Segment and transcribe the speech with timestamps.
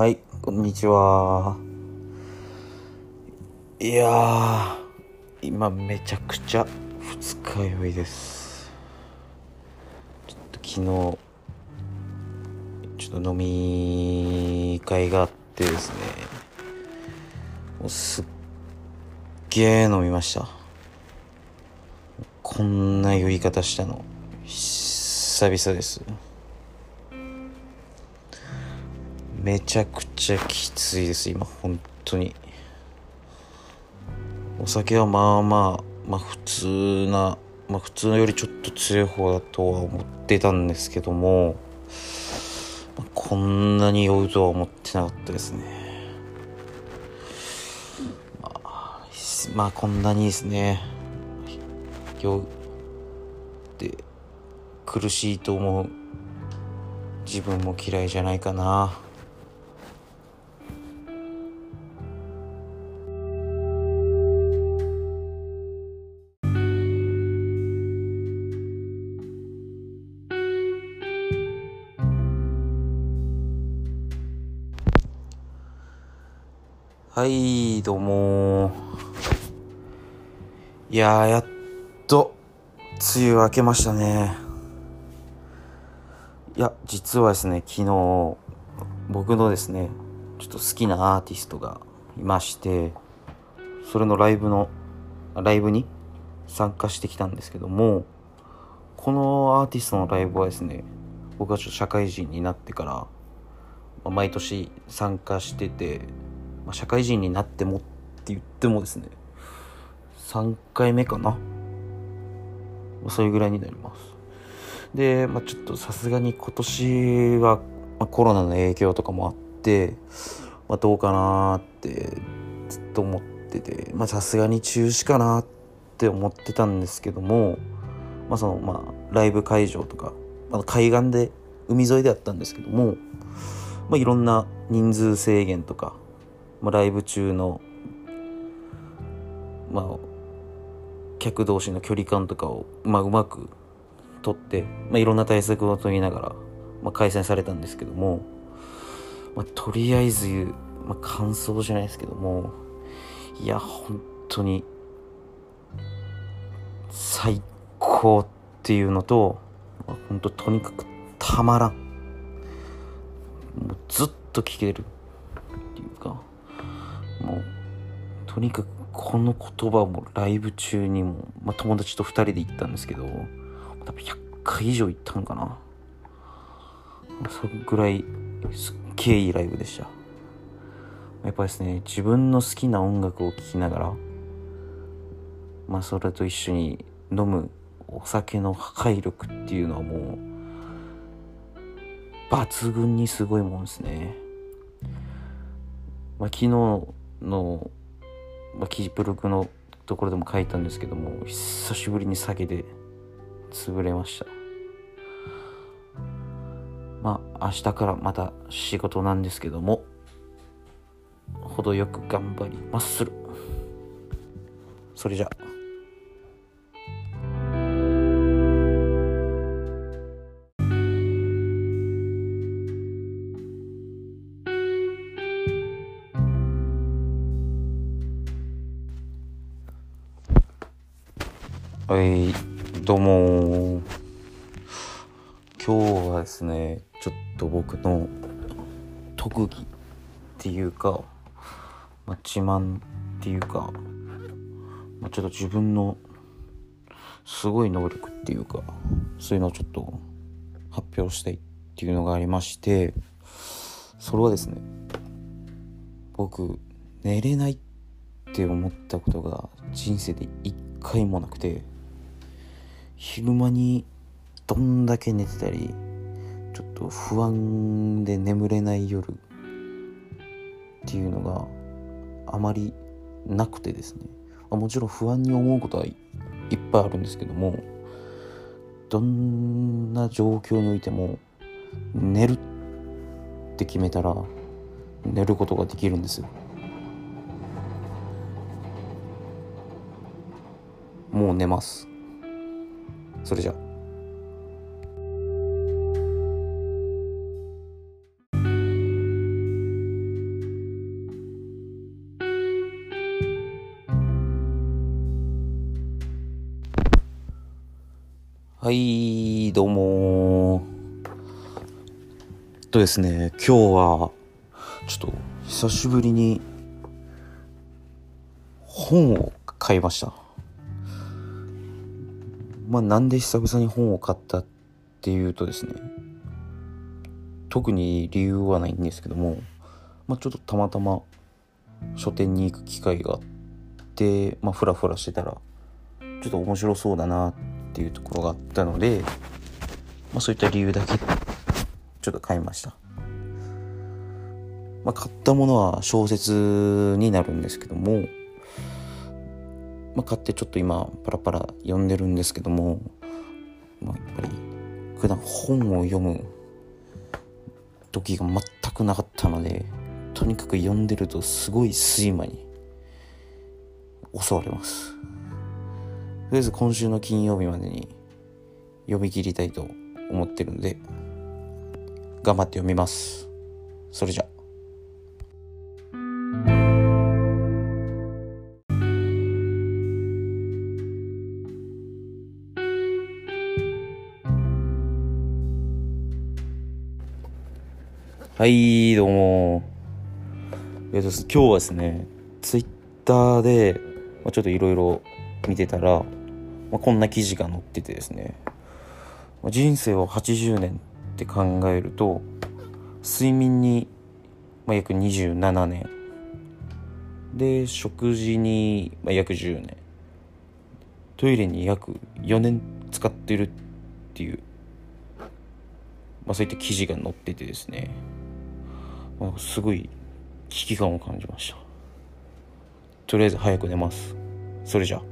[0.00, 1.58] はい、こんにちは。
[3.78, 4.76] いやー、
[5.42, 6.66] 今めちゃくちゃ
[7.00, 8.72] 二日酔いです。
[10.26, 11.18] ちょっと昨日、
[12.96, 15.96] ちょっと飲み会があってですね、
[17.78, 18.24] もうすっ
[19.50, 20.48] げー飲みました。
[22.42, 24.02] こんな酔い方したの、
[24.44, 26.00] 久々です。
[29.42, 32.34] めちゃくちゃきついです今本当に。
[34.62, 36.66] お酒はまあまあまあ普通
[37.06, 41.56] なまあ普通のよりちょっと強い方だとは思ってたんですけども、
[42.98, 45.64] まあこんなに酔うとは思ってなかったですね。
[48.42, 49.08] まあ
[49.54, 50.82] まあこんなにですね
[52.20, 52.44] 酔うっ
[53.78, 54.04] て
[54.84, 55.88] 苦しいと思う
[57.24, 59.00] 自分も嫌いじゃないかな。
[77.20, 78.72] はいどうも。
[80.88, 81.44] いややっ
[82.06, 82.34] と
[83.14, 84.34] 梅雨明けましたね。
[86.56, 88.36] いや実はですね昨日
[89.10, 89.90] 僕のですね
[90.38, 91.82] ちょっと好きなアーティストが
[92.16, 92.94] いまして
[93.92, 94.70] それのライブの
[95.34, 95.84] ライブに
[96.46, 98.06] 参加してきたんですけども
[98.96, 100.84] このアーティストのライブはですね
[101.36, 102.86] 僕はちょっと社会人になってか
[104.04, 106.00] ら、毎年参加してて、
[106.64, 107.86] まあ社会人になってもって
[108.32, 109.08] 言ってもですね
[110.28, 111.30] 3回目かな。
[111.30, 111.38] ま
[113.06, 114.10] あそういうぐらいになります。
[114.94, 117.60] で、まあ、ちょっとさすがに今年は、
[117.98, 119.96] ま、コロナの影響とかもあって、
[120.68, 122.16] まあ、どうかなって
[122.68, 125.46] ずっと思っててまさすがに中止かなっ
[125.98, 127.58] て思ってたんですけども
[128.28, 130.12] まあそのまあライブ会場とか、
[130.50, 131.30] まあ、海岸で
[131.68, 132.96] 海沿いであったんですけども、
[133.88, 135.94] まあ、いろんな人数制限とか、
[136.60, 137.60] まあ、ライブ中の
[139.70, 139.84] まあ
[141.18, 143.48] 客同士の距離感とかを、まあ、うまく
[144.22, 146.32] 取って、まあ、いろんな対策を取りながら、
[146.82, 148.22] まあ、開催されたんですけども、
[149.36, 150.26] まあ、とりあえず、
[150.86, 152.52] まあ、感想じゃないですけども
[153.40, 154.64] いや本当に
[156.90, 157.40] 最
[157.78, 158.26] 高っ
[158.62, 159.38] ていうのと、
[159.86, 160.84] まあ、本当とにかく
[161.18, 161.74] たまらん。
[163.56, 164.84] もうずっと聴ける。
[167.22, 167.44] もう
[168.26, 173.04] とにかくこの言葉もライブ中にも、まあ、友達と2人で行ったんですけど
[173.84, 175.58] 多分100回以上行ったんかな。
[177.28, 178.04] それぐらい
[178.52, 179.88] すっげえいいライブでした。
[181.24, 183.92] やっぱですね自分の好きな音楽を聴きながら
[185.68, 187.50] まあそれと一緒に飲む
[187.88, 190.18] お酒の破壊力っていうのはもう
[192.34, 194.14] 抜群にすごいもんですね。
[196.18, 196.88] まあ昨日
[197.20, 197.70] の
[198.56, 199.48] まあ、記事ブログの
[199.86, 202.64] ところでも書いたんですけども久しぶりに酒で
[203.50, 204.26] 潰れました。
[207.02, 209.82] まあ明日からまた仕事なんですけども
[211.32, 213.12] 程よく頑張りまする。
[214.94, 215.49] それじゃあ。
[231.90, 232.32] はい
[232.84, 233.82] どうも
[235.60, 238.06] 今日はですねちょっと僕の
[239.16, 239.66] 特技っ
[240.38, 241.02] ていうか、
[242.06, 242.80] まあ、自慢っ
[243.20, 243.72] ていうか、
[245.00, 245.96] まあ、ちょっと自分の
[247.24, 248.62] すごい能力っていうか
[249.18, 249.92] そういうのをちょっと
[250.70, 251.38] 発表したいっ
[251.74, 252.94] ていうのがありまして
[253.98, 254.58] それはですね
[256.12, 256.56] 僕
[257.02, 257.58] 寝れないっ
[258.32, 261.64] て思ったことが人生で一回もなくて
[263.02, 263.86] 昼間に
[264.46, 265.74] どんだけ寝てたり
[266.52, 269.14] ちょっと不安で眠れない夜っ
[270.86, 271.46] ていうのが
[272.30, 272.74] あまり
[273.26, 274.02] なくてですね。
[274.50, 275.96] もちろん不安に思うことはい
[276.50, 277.58] いっぱいあるんですけども
[278.90, 281.18] どんな状況においても
[281.94, 282.36] 寝るっ
[283.56, 284.14] て決めたら
[285.06, 286.28] 寝ることができるんですよ。
[291.12, 291.89] もう寝ます。
[293.24, 293.54] それじゃ。
[308.62, 310.62] はい、どうも。
[312.70, 314.10] とですね、今日は、
[314.86, 315.12] ちょっと、
[315.48, 316.40] 久しぶりに、
[318.66, 320.19] 本を買いました。
[322.70, 324.44] まあ、なんで久々に本を買ったっ
[325.00, 325.74] ていうとですね、
[327.48, 329.42] 特に理由はないんですけども、
[330.06, 331.02] まあ、ちょっとたまたま
[331.96, 333.20] 書店に行く機会があっ
[333.96, 335.36] て、まあ、ふらふらしてたら、
[336.22, 337.34] ちょっと面白そうだなっ
[337.72, 339.00] ていうところがあったので、
[340.12, 342.76] まあ、そういった理由だけちょっと買いました。
[344.84, 348.04] まあ、買ったものは小説になるんですけども、
[349.94, 352.80] まあ、買ってちょっと今パラパラ読んでるんですけども、
[353.80, 354.28] まあ、やっぱり
[354.98, 356.24] 普段本を読む
[357.90, 358.40] 時が全
[358.72, 359.64] くなかったので
[360.14, 362.46] とにかく読んでるとすごい睡魔に
[364.18, 364.92] 襲われます。
[364.92, 364.96] と
[366.32, 367.88] りあえず今週の金曜日までに
[368.86, 369.66] 読み切りたいと
[370.10, 370.78] 思ってるんで
[372.22, 373.28] 頑張って読みます。
[373.90, 374.26] それじゃ
[388.40, 389.62] はいどうも。
[390.94, 392.06] えっと今日はですね
[392.40, 392.66] ツイッ
[393.04, 393.78] ターで、
[394.24, 395.02] ま、ちょっといろいろ
[395.46, 396.02] 見てたら、
[396.70, 398.40] まあ、こんな記事が載っててですね。
[399.42, 400.80] ま人生を80年
[401.16, 402.22] って考えると
[403.04, 403.88] 睡眠に、
[404.64, 405.90] ま、約27年。
[407.34, 409.76] で食事に、ま、約10年。
[411.18, 413.50] トイレに約4年使ってるっ
[414.14, 414.38] ていう、
[416.24, 417.90] まあ、そういった記事が載っててですね、
[419.20, 419.88] まあ、すごい
[420.48, 421.58] 危機感を感じました。
[423.06, 424.16] とりあえず早く寝ます。
[424.64, 425.02] それじゃ。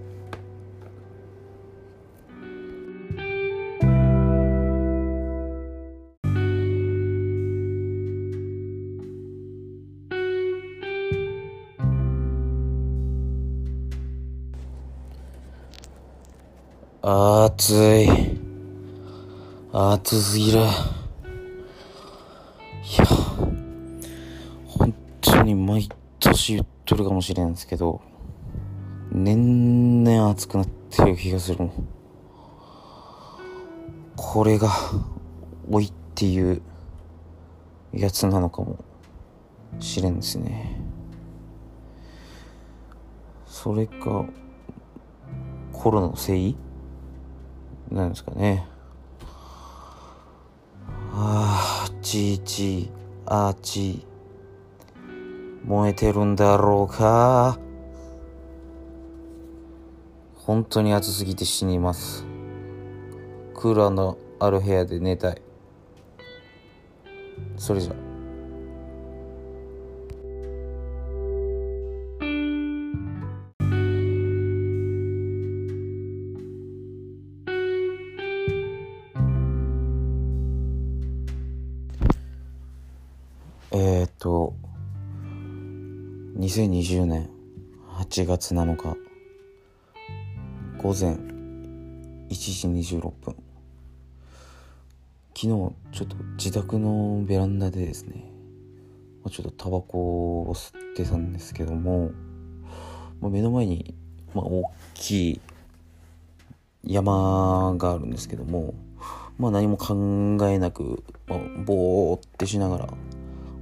[17.03, 18.09] あ暑い。
[19.73, 20.61] 暑すぎる。
[25.49, 25.89] に毎
[26.21, 28.01] 年言っとるかもしれんですけど
[29.11, 31.89] 年々暑くなってる気がするもん。
[34.17, 34.69] これが
[35.69, 36.61] 老いっていう
[37.93, 38.85] やつなのかも
[39.81, 40.81] しれんですね。
[43.47, 44.27] それか
[45.73, 46.57] コロナのせい？
[47.91, 48.67] なんですかね。
[51.13, 52.91] あーちーちー
[53.27, 54.18] あーちー。
[55.69, 57.59] 燃えてるんだろうか？
[60.35, 62.25] 本当に暑すぎて死にます。
[63.55, 65.43] クーラーのある部屋で寝たい。
[67.59, 67.93] それじゃ。
[83.71, 84.55] え、っと
[86.39, 87.29] 2020年
[87.99, 88.97] 8月7日
[90.81, 93.35] 午前1時26分。
[95.35, 95.73] 昨日ちょ
[96.05, 98.31] っと自宅のベランダでですね
[99.29, 102.13] ちょっとタバコを吸ってたんですけども、
[103.21, 103.97] ま、目の前に、
[104.33, 104.63] ま、大
[104.95, 105.41] きい
[106.85, 108.75] 山があるんですけども、
[109.41, 112.95] まあ、何も考えなく、まあ、ぼーってしながら、ま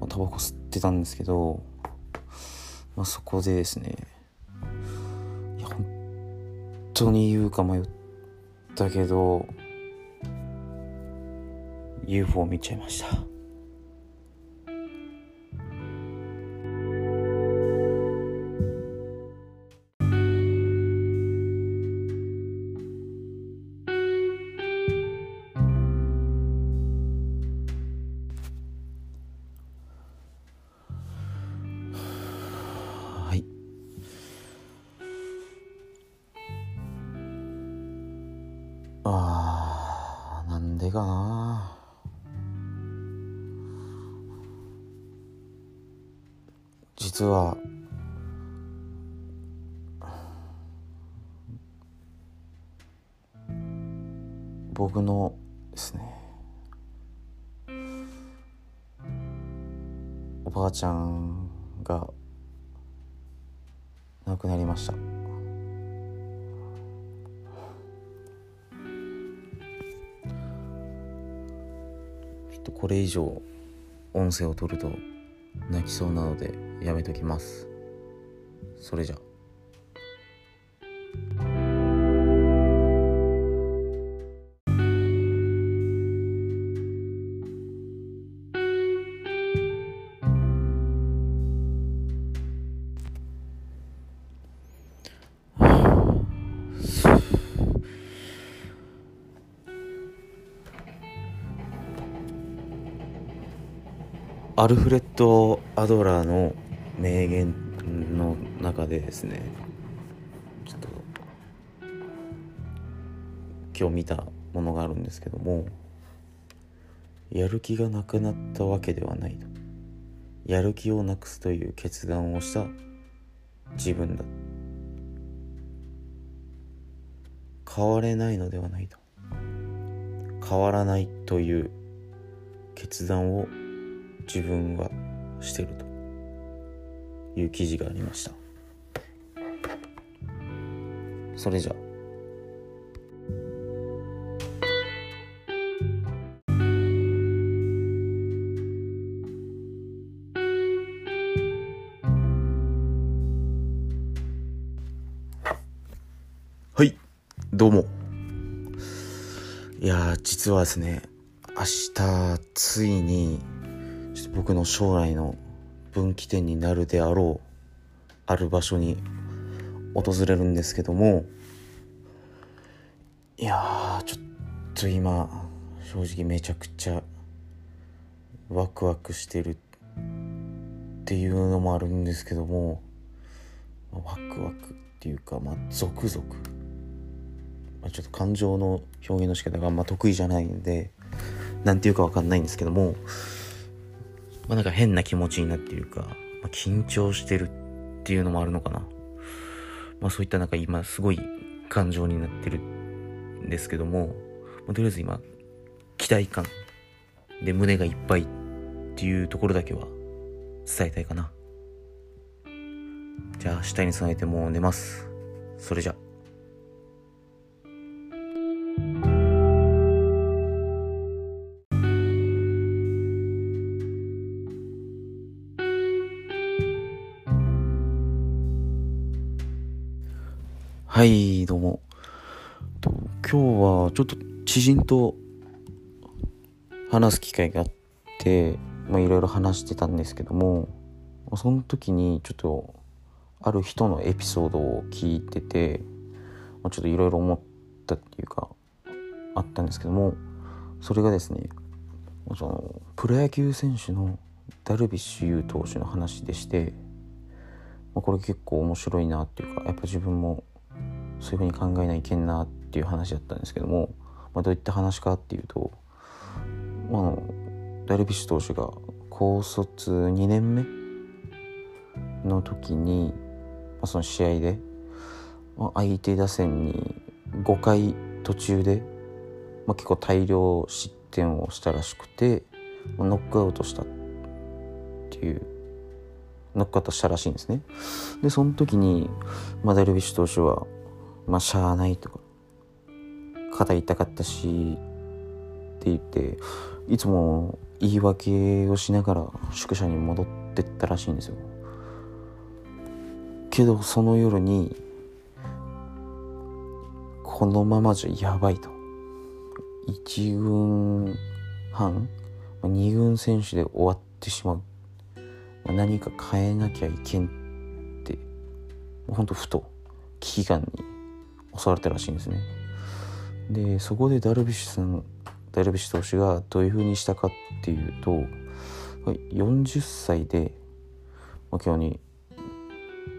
[0.02, 1.62] あタバコ吸ってたんですけど、
[2.96, 3.94] まあ、そこでですね。
[5.58, 5.84] いや本
[6.94, 7.82] 当に言うか迷っ
[8.74, 9.46] たけど
[12.06, 13.35] UFO 見ちゃいました。
[40.86, 41.76] あーなんでかな。
[46.96, 47.56] 実は
[54.72, 55.34] 僕の
[55.72, 56.00] ですね
[60.44, 61.48] おばあちゃん
[61.82, 62.06] が
[64.26, 65.15] 亡くなりました。
[72.78, 73.40] これ以上
[74.12, 74.90] 音声を取ると
[75.70, 76.52] 泣きそうなので
[76.82, 77.66] やめときます。
[78.78, 79.16] それじゃ
[104.58, 106.54] アルフレッド・アドラーの
[106.98, 107.54] 名言
[108.16, 109.42] の中でですね
[110.64, 110.88] ちょっと
[113.78, 115.66] 今日見たものがあるんですけども
[117.30, 119.46] やる気がなくなったわけではないと。
[120.46, 122.64] やる気をなくすという決断をした
[123.72, 124.24] 自分だ。
[127.68, 128.96] 変われないのではないと。
[130.48, 131.70] 変わらないという
[132.74, 133.48] 決断を
[134.26, 134.90] 自分は
[135.40, 135.68] してる
[137.34, 138.32] という記事がありました。
[141.36, 141.74] それじゃ。
[156.74, 156.98] はい。
[157.52, 157.84] どうも。
[159.78, 161.02] いや実はですね
[161.56, 161.62] 明
[161.94, 163.38] 日ついに
[164.36, 165.34] 僕の将来の
[165.92, 168.98] 分岐点になるであろうある場所に
[169.94, 171.24] 訪れるんですけども
[173.38, 174.20] いやちょっ
[174.74, 175.48] と今
[175.90, 177.02] 正直めちゃくちゃ
[178.50, 179.56] ワクワクしてるっ
[181.06, 182.82] ていうのもあるんですけども
[183.90, 186.36] ワクワクっていうかまあゾクゾク、
[187.80, 190.90] ま、ちょっと感情の表現の仕方があんま得意じゃないんで
[191.64, 192.94] 何て言うか分かんないんですけども
[194.48, 196.06] まあ、なんか変な気持ちになっているか、ま
[196.44, 197.48] あ、緊張してる
[198.00, 198.86] っていうのもあるのかな。
[200.00, 201.20] まあそういったなんか今すごい
[201.68, 204.14] 感情になってるんですけども、
[204.66, 205.20] まあ、とりあえず今、
[205.96, 206.44] 期待感
[207.42, 208.26] で胸がいっぱいっ
[208.94, 209.86] ていうところだけは
[210.66, 211.30] 伝えたいかな。
[213.38, 215.08] じゃあ明日に備えてもう寝ます。
[215.58, 216.05] それじゃ。
[230.96, 231.80] はい、どうも。
[232.82, 235.14] 今日はちょっと知人と
[236.90, 237.66] 話す機会があっ
[238.18, 240.70] て、まあ、いろいろ話してたんですけども、
[241.36, 242.74] その時にちょっと
[243.42, 245.82] ある人のエピソードを聞いてて、
[246.62, 247.40] まあ、ちょっといろいろ思っ
[247.86, 248.48] たっていうか
[249.34, 250.14] あったんですけども
[250.80, 251.50] それがですね
[252.38, 254.18] そのプロ野球選手の
[254.64, 256.72] ダルビッシュ有投手の話でして、
[257.94, 260.42] まあ、これ結構面白いなっていうかやっぱ自分も
[261.20, 263.94] そういうふうに考えないけんなっていう話だったんですけども、
[264.34, 265.72] まあ、どういった話かっていうと、
[266.90, 267.22] まあ、の
[267.86, 268.70] ダルビッシュ投手が
[269.10, 270.64] 高卒2年目
[272.28, 273.14] の時に、
[273.78, 274.58] まあ、その試合で、
[275.56, 277.02] まあ、相手打線に
[277.44, 277.94] 5回
[278.24, 278.82] 途中で、
[279.66, 282.42] まあ、結構大量失点をしたらしくて、
[282.98, 283.86] まあ、ノックアウトしたっ
[285.10, 285.42] ていう
[286.54, 287.62] ノックアウトしたらしいんですね。
[288.22, 289.08] でその時に、
[289.62, 290.66] まあ、ダルビッシュ投手は
[291.26, 292.20] まあしゃあないとか
[293.52, 294.76] 肩痛かったし
[295.76, 296.38] って言って
[296.88, 301.36] いつも言い訳をしながら宿舎に戻ってったらしいんですよ。
[303.50, 304.76] けどその夜に
[307.22, 308.70] このままじゃやばいと。
[309.88, 311.14] 1軍
[311.72, 312.08] 半
[312.62, 314.62] 2軍選手で終わってしまう。
[315.72, 317.26] 何か変えなきゃいけん
[318.00, 318.18] って。
[319.08, 319.64] ほんとふと
[320.20, 320.95] 危機感に
[321.56, 322.40] 襲われたらしいんですね。
[323.50, 325.04] でそこでダルビッシュさん
[325.52, 327.30] ダルビッシュ投手がどういうふうにしたかっ
[327.62, 328.24] ていうと
[329.14, 330.52] 40歳で、
[331.50, 332.00] 今日に、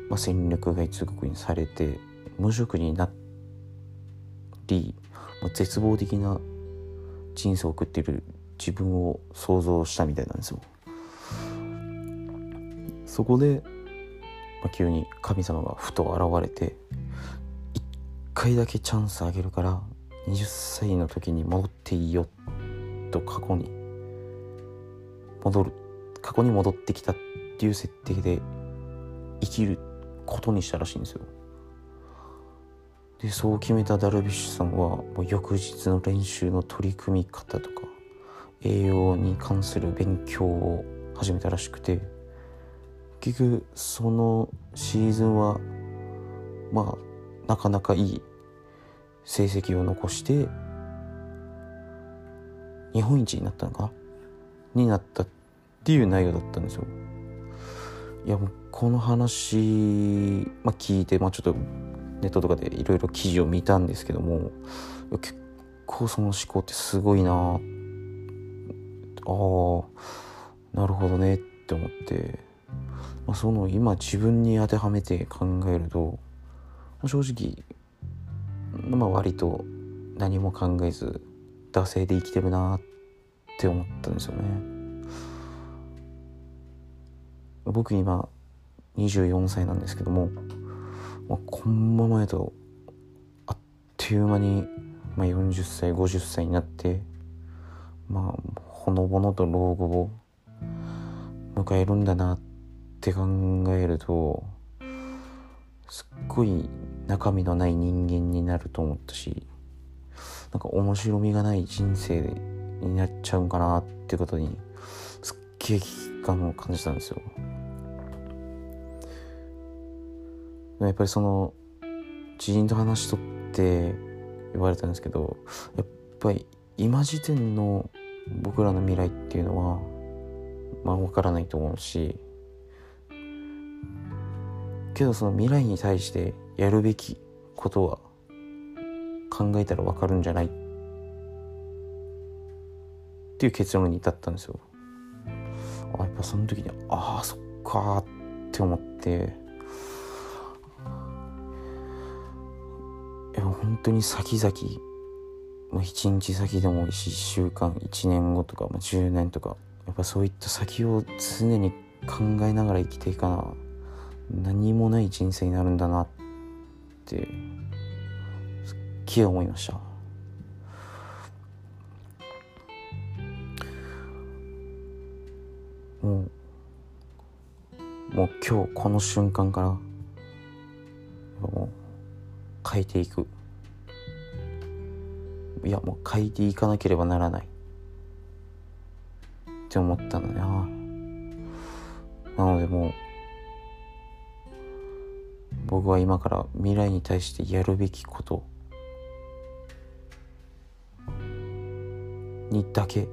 [0.10, 1.98] まあ、戦略外通告にされて
[2.38, 3.10] 無職にな
[4.68, 4.96] り、
[5.42, 6.40] まあ、絶望的な
[7.36, 8.24] 人生を送っている
[8.60, 10.62] 自分を想像したみたいなんですよ。
[13.06, 13.64] そこで、
[14.62, 16.76] まあ、急に神様がふと現れて
[18.40, 19.82] 回だけチャンスあげるから
[20.28, 22.28] 20歳の時に戻っていいよ
[23.10, 23.68] と過去に
[25.44, 25.72] 戻る。
[26.22, 27.16] 過去に戻ってきたっ
[27.58, 28.40] ていう設定で
[29.42, 29.80] 生きる
[30.28, 31.22] ことにしたらしいんですよ。
[33.24, 37.88] でそう決めたダルビッシュさんはもう翌日の練習の取り組み方とか
[38.62, 42.02] 栄養に関する勉強を始めたらしくて
[43.20, 45.60] 結局そのシーズンは
[46.72, 47.08] まあ
[47.48, 48.22] なかなかいい
[49.30, 50.48] 成績を残して
[52.94, 53.92] 日本一になったのか？
[54.74, 55.28] なになったっ
[55.84, 56.86] ていう内容だったんですよ。
[58.26, 61.56] いやもうこの話、まあ、聞いて、まあ、ちょっと
[62.22, 64.52] ネットとかでいろいろ記事を見たんですけども
[65.22, 65.36] 結
[65.86, 67.60] 構その思考ってすごいなああ
[70.74, 72.40] なるほどねって思って、
[73.26, 76.18] まあ、その今自分に当てはめて考えると
[77.06, 77.64] 正直
[78.72, 79.66] まあ割と
[80.18, 81.22] 何も考えず
[81.72, 82.82] 惰性で生きてるなっ
[83.60, 84.44] て思ったんですよね。
[87.66, 88.28] 僕今
[88.98, 90.30] 24歳なんですけども、
[91.28, 92.54] まあ、このままやと
[93.46, 93.58] あっ
[93.98, 94.66] という間に、
[95.16, 97.02] まあ、40歳50歳になって
[98.10, 100.12] まあほのぼのと老後を
[101.56, 102.40] 迎えるんだなっ
[103.02, 103.26] て考
[103.70, 104.44] えると
[105.90, 106.70] すっごい
[107.08, 109.48] 中身のない人間になると思ったし
[110.52, 112.22] なんか面白みがない人生
[112.82, 114.58] になっちゃうんかなってことに
[115.22, 117.22] すっげえ危機感を感じたんですよ。
[120.80, 121.54] やっぱりその
[122.38, 123.20] 知人と話しとっ
[123.52, 123.96] て
[124.54, 125.38] 言われたんですけど
[125.76, 125.88] やっ
[126.20, 126.46] ぱり
[126.78, 127.90] 今時点の
[128.42, 129.80] 僕らの未来っていうのは
[130.84, 132.20] まあ分からないと思うし
[134.98, 137.22] けどその未来に対してやるべき
[137.56, 138.00] ことは
[139.30, 140.46] 考えたら分かるんじゃない？
[140.48, 140.50] っ
[143.38, 144.60] ていう結論に至ったんですよ。
[146.00, 148.06] あやっぱその時にああそっかっ
[148.52, 149.36] て思って。
[153.36, 154.52] いや本当に先々
[155.72, 161.04] まあ、1日先でもいいし1週間1年後とか、まあ、10年とかやっぱそういった先を
[161.40, 161.70] 常に
[162.08, 163.67] 考えながら生きていかな。
[164.30, 166.08] 何もない人生になるんだなっ
[167.06, 167.28] て
[168.66, 169.74] すっげえ思いました。
[176.02, 176.32] もう
[178.16, 179.68] もう今日この瞬間から
[181.42, 183.28] もう変えていく。
[185.66, 187.44] いやもう変えていかなければならない。
[187.44, 187.46] っ
[189.70, 190.68] て思ったのな
[192.38, 193.07] なのでもう
[195.66, 198.44] 僕は今から未来に対してやるべきこと。
[202.50, 203.08] にだけ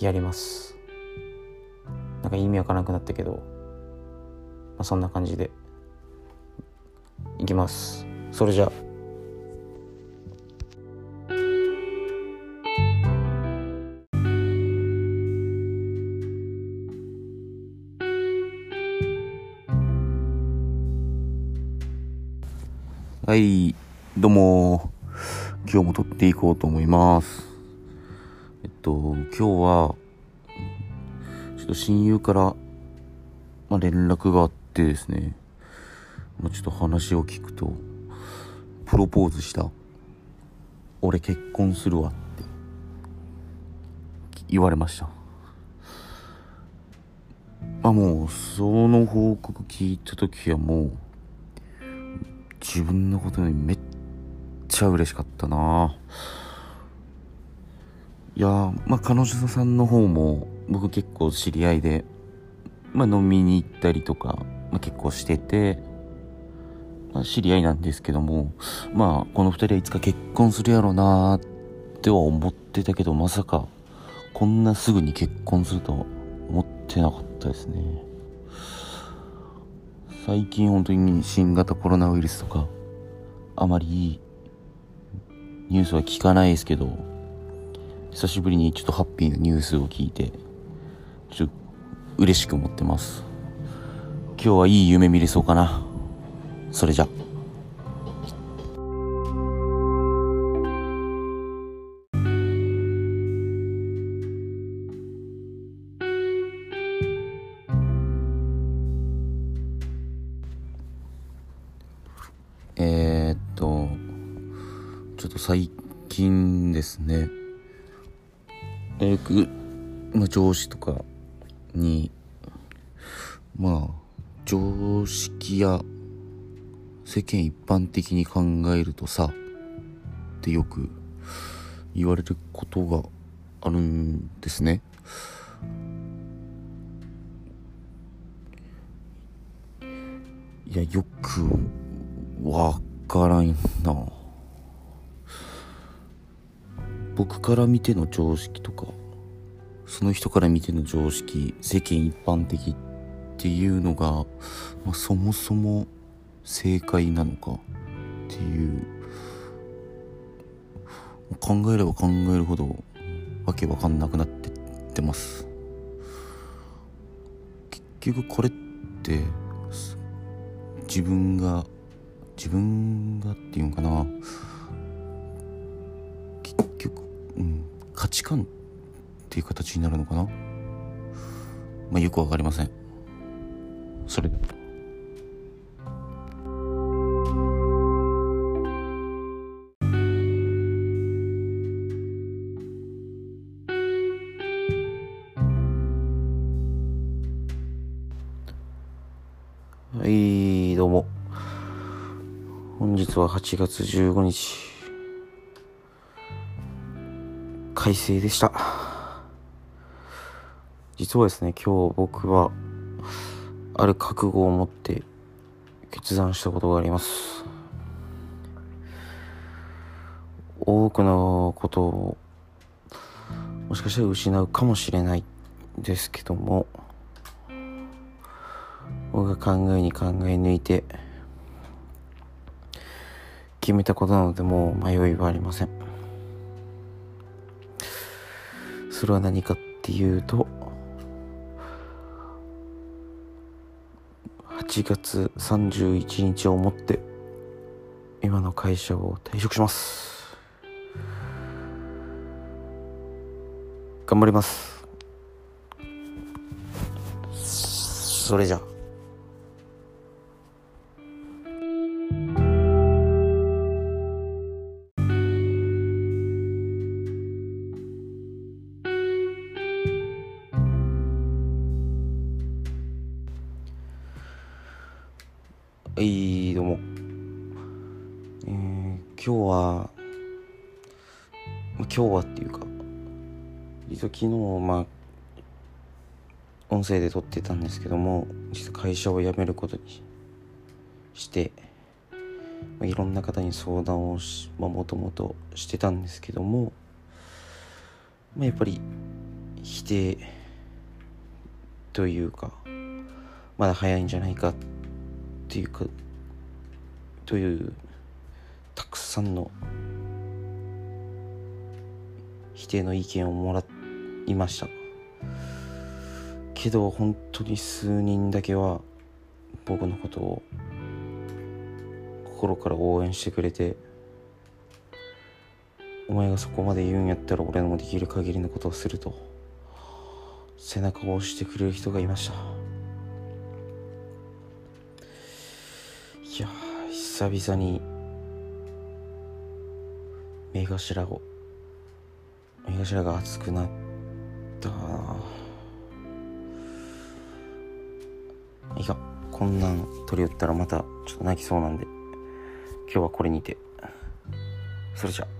[0.00, 0.76] やります。
[2.22, 3.40] なんか意味わからなくなったけど、ま
[4.78, 5.50] あ、そんな感じで。
[7.38, 8.06] いきます。
[8.32, 8.87] それじゃあ。
[23.28, 23.74] はい、
[24.16, 24.90] どうも、
[25.70, 27.46] 今日も撮っていこうと思います。
[28.64, 29.94] えっと、今日は、
[31.58, 32.56] ちょっと親友から、
[33.68, 35.36] まあ、連絡があってですね、
[36.40, 37.74] まあ、ちょっと話を聞くと、
[38.86, 39.68] プロポーズした。
[41.02, 42.44] 俺結婚するわって
[44.48, 45.06] 言われました。
[47.82, 50.92] まあもう、その報告聞いた時はもう、
[52.68, 53.78] 自分のことにめっ
[54.68, 55.96] ちゃ嬉しかったな。
[58.36, 58.46] いや
[58.86, 62.04] まあ彼女さんの方も僕結構知り合いで
[62.92, 65.78] まあ飲みに行ったりとか、まあ、結構してて、
[67.14, 68.52] まあ、知り合いなんですけども
[68.92, 71.40] まあこの2人はいつか結婚するやろうなっ
[72.02, 73.66] ては思ってたけどまさか
[74.34, 76.04] こんなすぐに結婚するとは
[76.50, 78.07] 思ってなかったですね。
[80.28, 82.66] 最近本当に新型コロナウイルスとか
[83.56, 84.20] あまりいい
[85.70, 86.98] ニュースは聞かないですけど
[88.10, 90.30] 久しぶりにちょっとハッピーなニュースを聞いて
[91.30, 91.54] ちょっと
[92.18, 93.24] 嬉しく思ってます。
[94.32, 95.82] 今日はいい夢見れそうかな。
[96.72, 97.08] それじゃ。
[120.58, 121.04] まあ、上司とか
[121.74, 122.10] に、
[123.56, 123.94] まあ、
[124.44, 125.80] 常識や
[127.04, 128.42] 世間一般的に考
[128.74, 130.90] えるとさ、ってよく
[131.94, 133.02] 言われることが
[133.60, 134.80] あるんですね。
[140.66, 141.48] いやよく
[142.42, 143.48] わからん
[143.82, 144.12] な。
[147.16, 148.86] 僕から見ての常識とか
[149.88, 152.74] その人から見ての常識世間一般的っ
[153.38, 154.26] ていうのが、
[154.84, 155.86] まあ、そもそも
[156.44, 157.56] 正解なのかっ
[158.28, 158.86] ていう
[161.40, 162.84] 考えれば考えるほど
[163.46, 164.52] わけわかんなくなってっ
[164.92, 165.46] てます。
[167.70, 168.52] 結局これっ
[169.02, 169.20] て
[170.86, 171.64] 自分が
[172.36, 174.06] 自分がっていうのかな。
[176.42, 177.02] 結局、
[177.36, 178.57] うん、価値観って
[179.38, 180.24] いう形になるのかな？
[181.90, 182.70] まあよくわかりません。
[184.06, 184.28] それ
[199.98, 201.06] はいどうも。
[202.78, 204.56] 本日は8月15日。
[207.74, 208.87] 快晴でした。
[210.98, 212.50] 実はですね今日僕は
[213.74, 215.04] ある覚悟を持って
[215.92, 217.44] 決断したことがあります。
[220.60, 222.16] 多くのことを
[223.68, 225.22] もしかしたら失うかもしれない
[225.78, 226.66] ですけども
[229.12, 230.82] 僕が考えに考え抜いて
[233.60, 235.68] 決めたことなのでもう迷いはありません。
[238.90, 240.48] それは何かっていうと
[244.68, 247.00] 8月31日をもって
[248.22, 250.36] 今の会社を退職します。
[254.06, 254.86] 頑張ります。
[257.32, 258.67] それじゃあ。
[275.98, 276.78] はいどうも。
[278.46, 279.90] えー、今日は
[281.76, 282.60] 今日はっていうか
[283.88, 284.26] 実は昨日
[284.64, 284.86] まあ
[286.70, 290.04] 音声で撮ってたんですけども実は会社を辞めることに
[291.14, 291.50] して、
[292.78, 296.72] まあ、いろんな方に相談をしまあもともとしてたんですけども、
[298.36, 298.80] まあ、やっぱり
[299.64, 300.18] 否定
[301.92, 302.52] というか
[303.56, 304.77] まだ早いんじゃないかって
[305.48, 305.84] ていうか
[307.24, 307.72] という
[308.74, 309.50] たくさんの
[312.54, 313.64] 否定の意見をもら
[314.26, 314.68] いました。
[316.54, 318.80] けど本当に数人だけは
[319.64, 320.42] 僕のことを
[322.24, 323.76] 心から応援してくれて
[326.08, 329.14] お前がそこまで言うんやったら俺のもできる限りのことをすると
[330.58, 332.57] 背中を押してくれる人がいました。
[336.42, 336.48] や
[336.90, 337.80] 久々に
[340.52, 341.20] 目頭を
[342.68, 343.68] 目頭が熱くなっ
[344.60, 344.68] た。
[348.76, 348.96] いや
[349.32, 353.56] こんなん取り寄ったらまたちょっと泣きそうなんで今日はこれにて。
[354.94, 355.37] それじゃあ。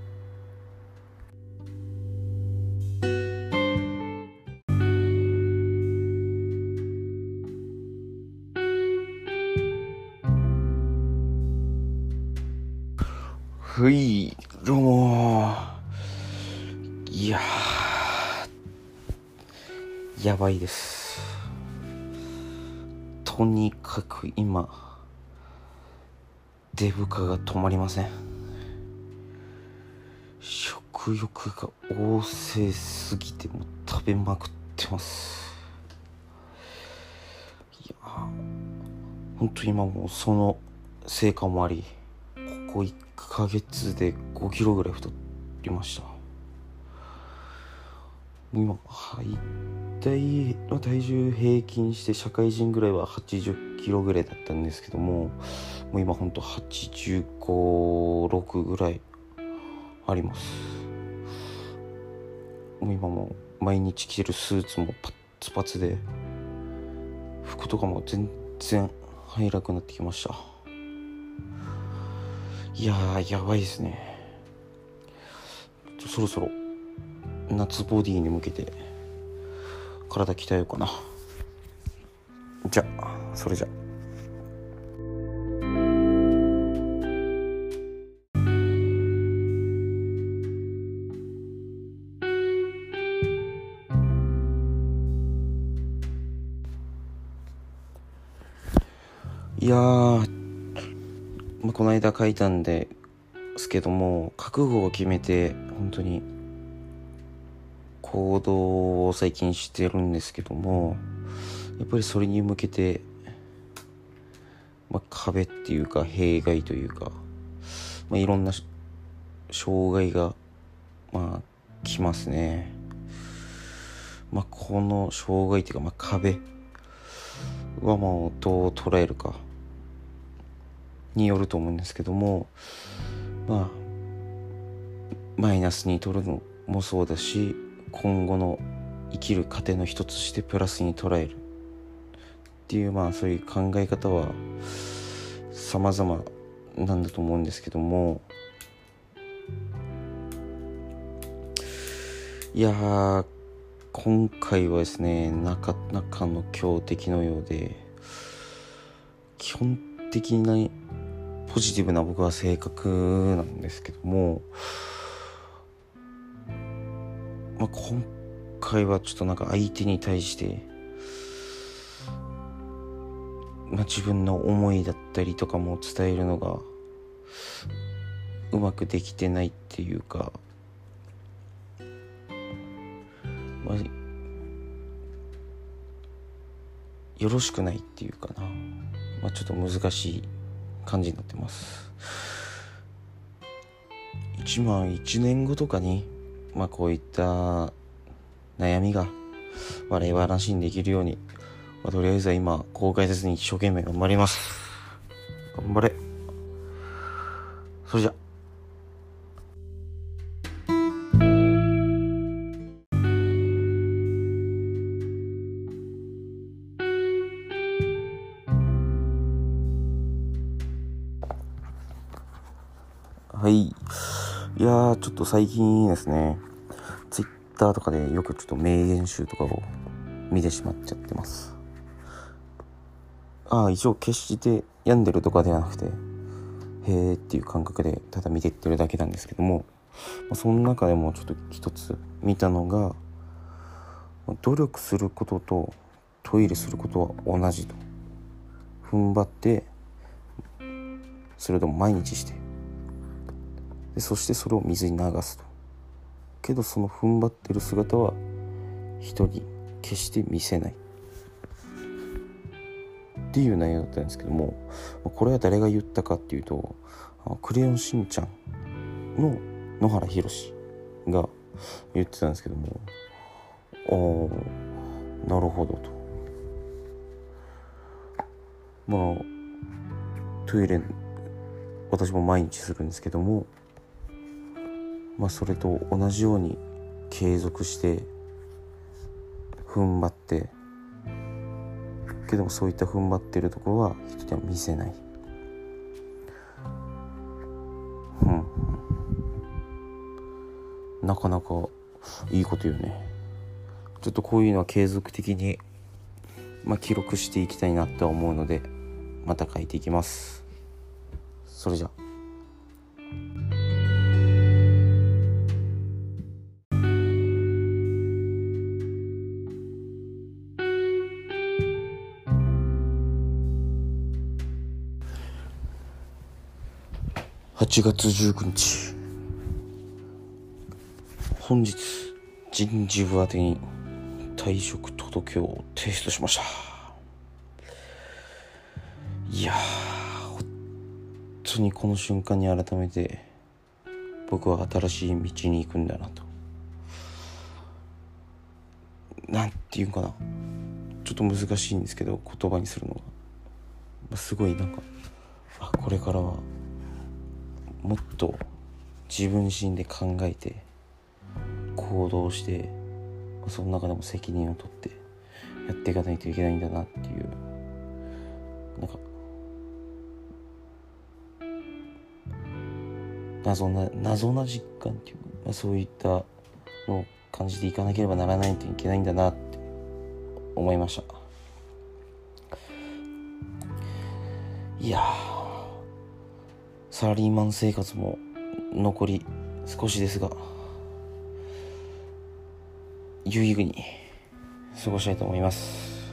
[20.48, 21.20] ーやばいです。
[23.24, 24.66] とにかく今
[26.74, 28.08] デブ化が止まりません。
[30.40, 35.54] 食欲が旺盛すぎても食べまくってます。
[37.84, 37.96] いや
[39.38, 40.56] 本当今もうその
[41.06, 41.84] 成果もあり
[42.68, 45.10] ここ1ヶ月で5キロぐらい太
[45.62, 46.04] りました。
[48.54, 48.78] 今大
[50.00, 55.30] 体の体重平均して社会人ぐらいは80キロぐらいだったんですけども
[55.92, 59.00] もう今ほんと856ぐらい
[60.06, 60.40] あります。
[62.80, 65.98] もう今も毎日着てるスーツもパッツパツで
[67.44, 68.90] 服とかも全然
[69.26, 70.34] 入らなくなってきました。
[72.74, 74.16] いやーやばいですね。
[76.06, 76.48] そろそろ
[77.50, 78.72] 夏ボディに向けて
[80.08, 80.88] 体鍛えようかな。
[82.70, 83.68] じゃあそれじゃ。
[99.60, 100.22] いや、ま
[101.68, 102.88] あ、この間書いたんで
[103.56, 106.37] すけども覚悟を決めて本当に
[108.10, 110.96] 行動を最近してるんですけども
[111.78, 113.02] やっぱりそれに向けて、
[114.90, 117.12] まあ、壁っていうか弊害というか、
[118.08, 118.52] まあ、いろんな
[119.50, 120.34] 障害が
[121.12, 122.72] まあ来ますね。
[124.32, 126.38] まあ、この障害っていうか、まあ、壁
[127.82, 129.34] はもうどう捉えるか
[131.14, 132.46] によると思うんですけども
[133.46, 133.68] まあ
[135.36, 137.54] マイナスに取るのもそうだし
[137.92, 138.58] 今後の
[139.12, 141.38] 生きる糧の一つしてプラスに捉えるっ
[142.68, 144.28] ていうまあそういう考え方は
[145.52, 146.22] 様々
[146.76, 148.20] なんだと思うんですけども
[152.54, 153.24] いや
[153.92, 157.76] 今回はですねなかなかの強敵のようで
[159.38, 159.78] 基本
[160.10, 160.54] 的な
[161.52, 164.42] ポジティブな僕は性格なんですけども、
[167.58, 168.04] まあ、今
[168.60, 170.62] 回はちょっとなんか相手に対して、
[173.70, 176.58] まあ、自分の思いだったりとかも伝えるのが
[178.52, 180.32] うまくできてないっていうか、
[183.64, 183.76] まあ、
[187.18, 188.46] よろしくないっていうかな、
[189.20, 190.22] まあ、ちょっと難しい
[190.86, 191.90] 感じになってます。
[194.38, 196.17] 一まあ1年後とかに
[196.58, 197.72] まあこういった
[198.58, 199.06] 悩みが
[199.88, 201.16] 笑い話にできるように、
[201.84, 204.40] まあ、とりあえずは今公開せずに一生懸命頑張ります。
[205.56, 205.94] 頑張れ。
[207.86, 208.14] それじゃ。
[223.32, 223.60] はい。
[223.60, 223.72] い
[224.58, 226.36] やー、ちょっと最近ですね、
[227.58, 229.62] ッターとかでよくちょっと名言集とかを
[230.30, 231.56] 見てしまっちゃってます。
[233.50, 239.64] ああ、一応決して病んでるとかではなくて、へーっていう感覚でただ見てってるだけなんですけども、
[240.34, 242.94] その中でもちょっと一つ見たのが、
[244.42, 245.72] 努力することと
[246.22, 247.74] トイレすることは同じと。
[248.92, 249.64] 踏ん張って、
[251.36, 252.34] それとも毎日して、
[253.94, 255.47] でそしてそれを水に流すと
[256.42, 258.14] けどその踏ん張ってる姿は
[259.00, 259.42] 人に
[259.82, 260.74] 決して見せない。
[263.28, 264.54] っていう内容だったんですけども
[265.04, 266.74] これは誰が言ったかっていうと
[267.42, 268.28] 「クレヨンしんちゃん」
[269.20, 269.36] の
[269.80, 270.54] 野原宏
[271.08, 271.28] が
[271.94, 272.80] 言ってたんですけども
[273.90, 273.92] あ
[275.26, 275.98] あなるほどと。
[278.86, 279.16] まあ
[280.46, 280.80] トイレ
[281.90, 283.46] 私も毎日するんですけども
[285.18, 286.56] まあ、それと同じように
[287.10, 288.04] 継続して
[289.66, 290.48] 踏ん張って
[292.28, 294.94] けどもそういった踏ん張ってるところは人には見せない、
[298.22, 298.44] うん、
[301.02, 301.68] なかなか
[302.30, 303.08] いいこと言うね。
[304.00, 305.58] ちょっとこういうのは継続的に、
[306.64, 308.62] まあ、記録していきたいなって思うので
[309.26, 310.44] また書いていきます。
[311.46, 312.07] それじゃあ。
[327.68, 328.94] 8月19日。
[331.38, 331.76] 本日
[332.50, 333.60] 人事部宛てに
[334.36, 336.42] 退職届を提出しました。
[339.30, 339.56] いやー
[340.30, 340.44] 本
[341.42, 343.22] 当にこの瞬間に改めて
[344.30, 346.22] 僕は新しい道に行くんだなと。
[349.28, 350.14] なんていうかな。
[351.04, 354.80] ちょっと難しいんですけど言葉にするのが、まあ、すごいなんか
[355.60, 356.38] あこれからは
[357.82, 358.34] もっと
[359.08, 360.56] 自分自身で考えて
[361.76, 362.68] 行動して
[363.48, 364.90] その中でも責任を取って
[365.66, 367.28] やっていかないといけないんだなっていう
[368.78, 368.98] なんか
[373.44, 376.24] 謎な謎な実感っていうか、まあ、そういったの
[377.00, 379.58] を感じていかなければならないといけないんだなって
[380.54, 381.18] 思いました。
[384.80, 385.00] いや
[386.98, 388.18] サラリーマン生活も
[388.74, 389.24] 残り
[389.66, 390.32] 少しですが
[393.24, 393.84] 有意義に
[394.84, 396.12] 過ごしたいと思います。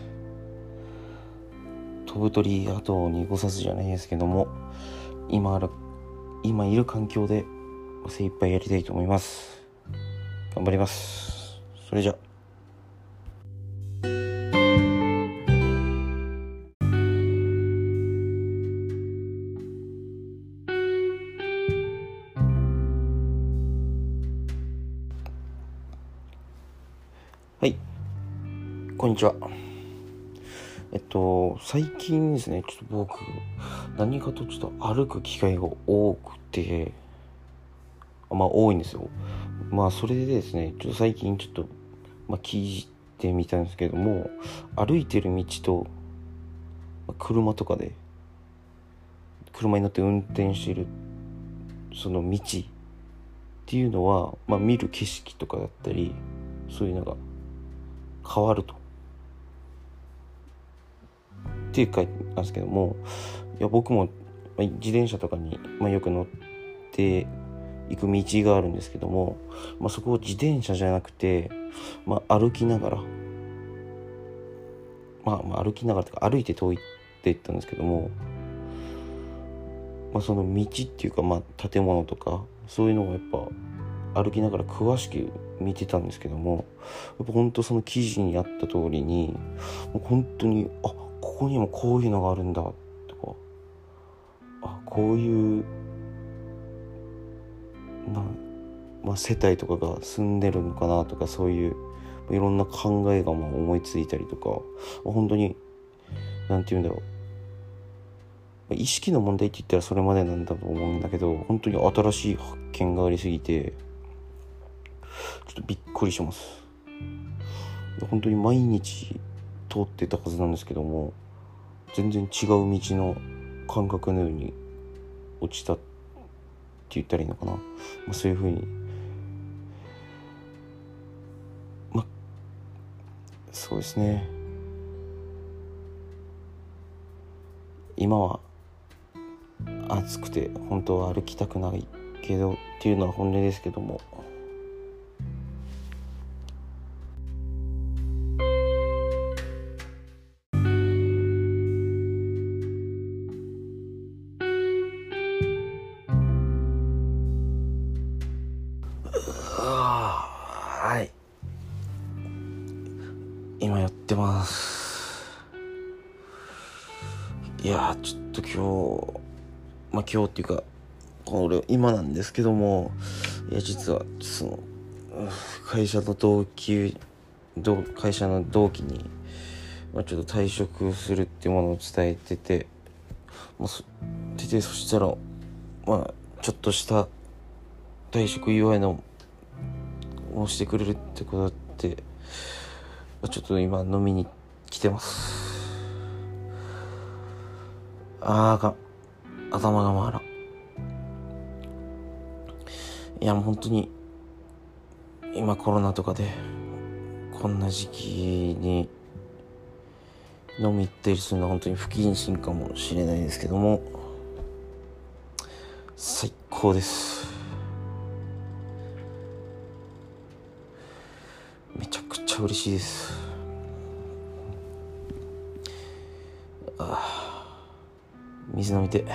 [2.06, 4.48] 飛ぶ鳥後にごさずじゃないですけども
[5.28, 5.72] 今ある
[6.44, 7.46] 今いる環境で
[8.08, 9.66] 精一杯やりたいと思います。
[10.54, 11.64] 頑張ります。
[11.90, 12.35] それじゃは
[29.16, 29.34] にちは
[30.92, 33.20] えっと最近ですねちょっと僕
[33.98, 36.92] 何かとちょっと歩く機会が多くて
[38.30, 39.08] まあ多いんですよ
[39.72, 41.70] まあそれでですねちょっと最近ちょっと、
[42.28, 44.30] まあ、聞いてみたんですけども
[44.76, 45.88] 歩いてる道と、
[47.08, 47.94] まあ、車とかで
[49.54, 50.88] 車に乗って運転してる
[51.94, 52.42] その道っ
[53.66, 56.14] ていうのは、まあ、見る景色とかだったり
[56.70, 57.16] そういうのが
[58.28, 58.84] 変わると。
[61.76, 62.96] っていう書いてなんですけども
[63.60, 64.08] いや僕も
[64.58, 66.26] 自転車とかに、ま、よく乗っ
[66.94, 67.28] て
[67.90, 69.36] 行く道があるんですけども、
[69.82, 71.52] まあ、そこを自転車じゃなくて、
[72.06, 72.98] まあ、歩きながら、
[75.26, 76.86] まあ、まあ歩きながらとか歩いて遠いって
[77.26, 78.10] 言ったんですけども、
[80.14, 83.20] まあ、その道っていうか、まあ、建物とかそういうのをやっ
[84.14, 86.64] ぱ歩きながら詳しく見てたんですけども
[87.20, 89.38] やっぱ本当その記事にあった通りに
[90.04, 92.62] 本当にあここにもこういうのがあるんだ。
[92.62, 92.76] と
[93.16, 93.34] か
[94.62, 95.66] あこういう
[98.14, 98.22] な、
[99.04, 101.76] まあ、世帯とかが住んでるのかなとかそういう
[102.30, 104.62] いろんな考えがまあ思いついたりとか
[105.04, 105.58] 本当に
[106.48, 107.02] 何て言うんだろ
[108.70, 108.76] う。
[108.76, 113.74] 意識の問題って言ったらそれまでなんだと思うんだけど本当に新しい発見がありすぎて
[115.48, 116.64] ちょっとびっくりします。
[118.12, 119.20] 本当に毎日
[119.76, 121.12] 通ってたはずなんですけども
[121.96, 123.18] 全然違う道の
[123.68, 124.54] 感覚のように
[125.42, 125.84] 落ちたって
[126.92, 127.60] 言ったらいいのかな、ま
[128.12, 128.66] あ、そういうふうに
[131.92, 132.06] まあ
[133.52, 134.30] そうですね。
[137.98, 138.40] 今は
[139.90, 141.86] 暑くて本当は歩きたくない
[142.22, 144.00] けどっていうのは本音ですけども。
[170.16, 170.64] 今日っていうか
[171.26, 172.94] これ今なんですけども
[173.52, 174.60] いや実はその
[175.68, 176.98] 会社の同期
[177.58, 179.04] 同会社の同期に、
[179.94, 182.66] まあ、ちょっと退職するっていうものを伝えてて、
[183.60, 183.84] まあ、そ
[184.38, 185.14] ててそしたら
[185.86, 187.10] まあちょっとした
[188.12, 189.04] 退職祝いの
[190.34, 191.98] をしてくれるってことだって
[193.30, 194.26] ちょっと今飲みに
[194.70, 195.44] 来てます。
[198.22, 198.85] ああかん。
[199.56, 200.22] 頭が回らん。
[203.22, 203.90] いやもう本当に
[205.34, 206.30] 今コロナとかで
[207.40, 208.04] こんな時期
[208.60, 208.90] に
[210.60, 213.82] 飲み行ったりするのは本当に不謹慎かもしれないですけども
[215.96, 217.34] 最高です。
[221.74, 223.14] めちゃくちゃ嬉しいです。
[226.78, 227.26] ああ。
[228.54, 229.06] 水飲みて。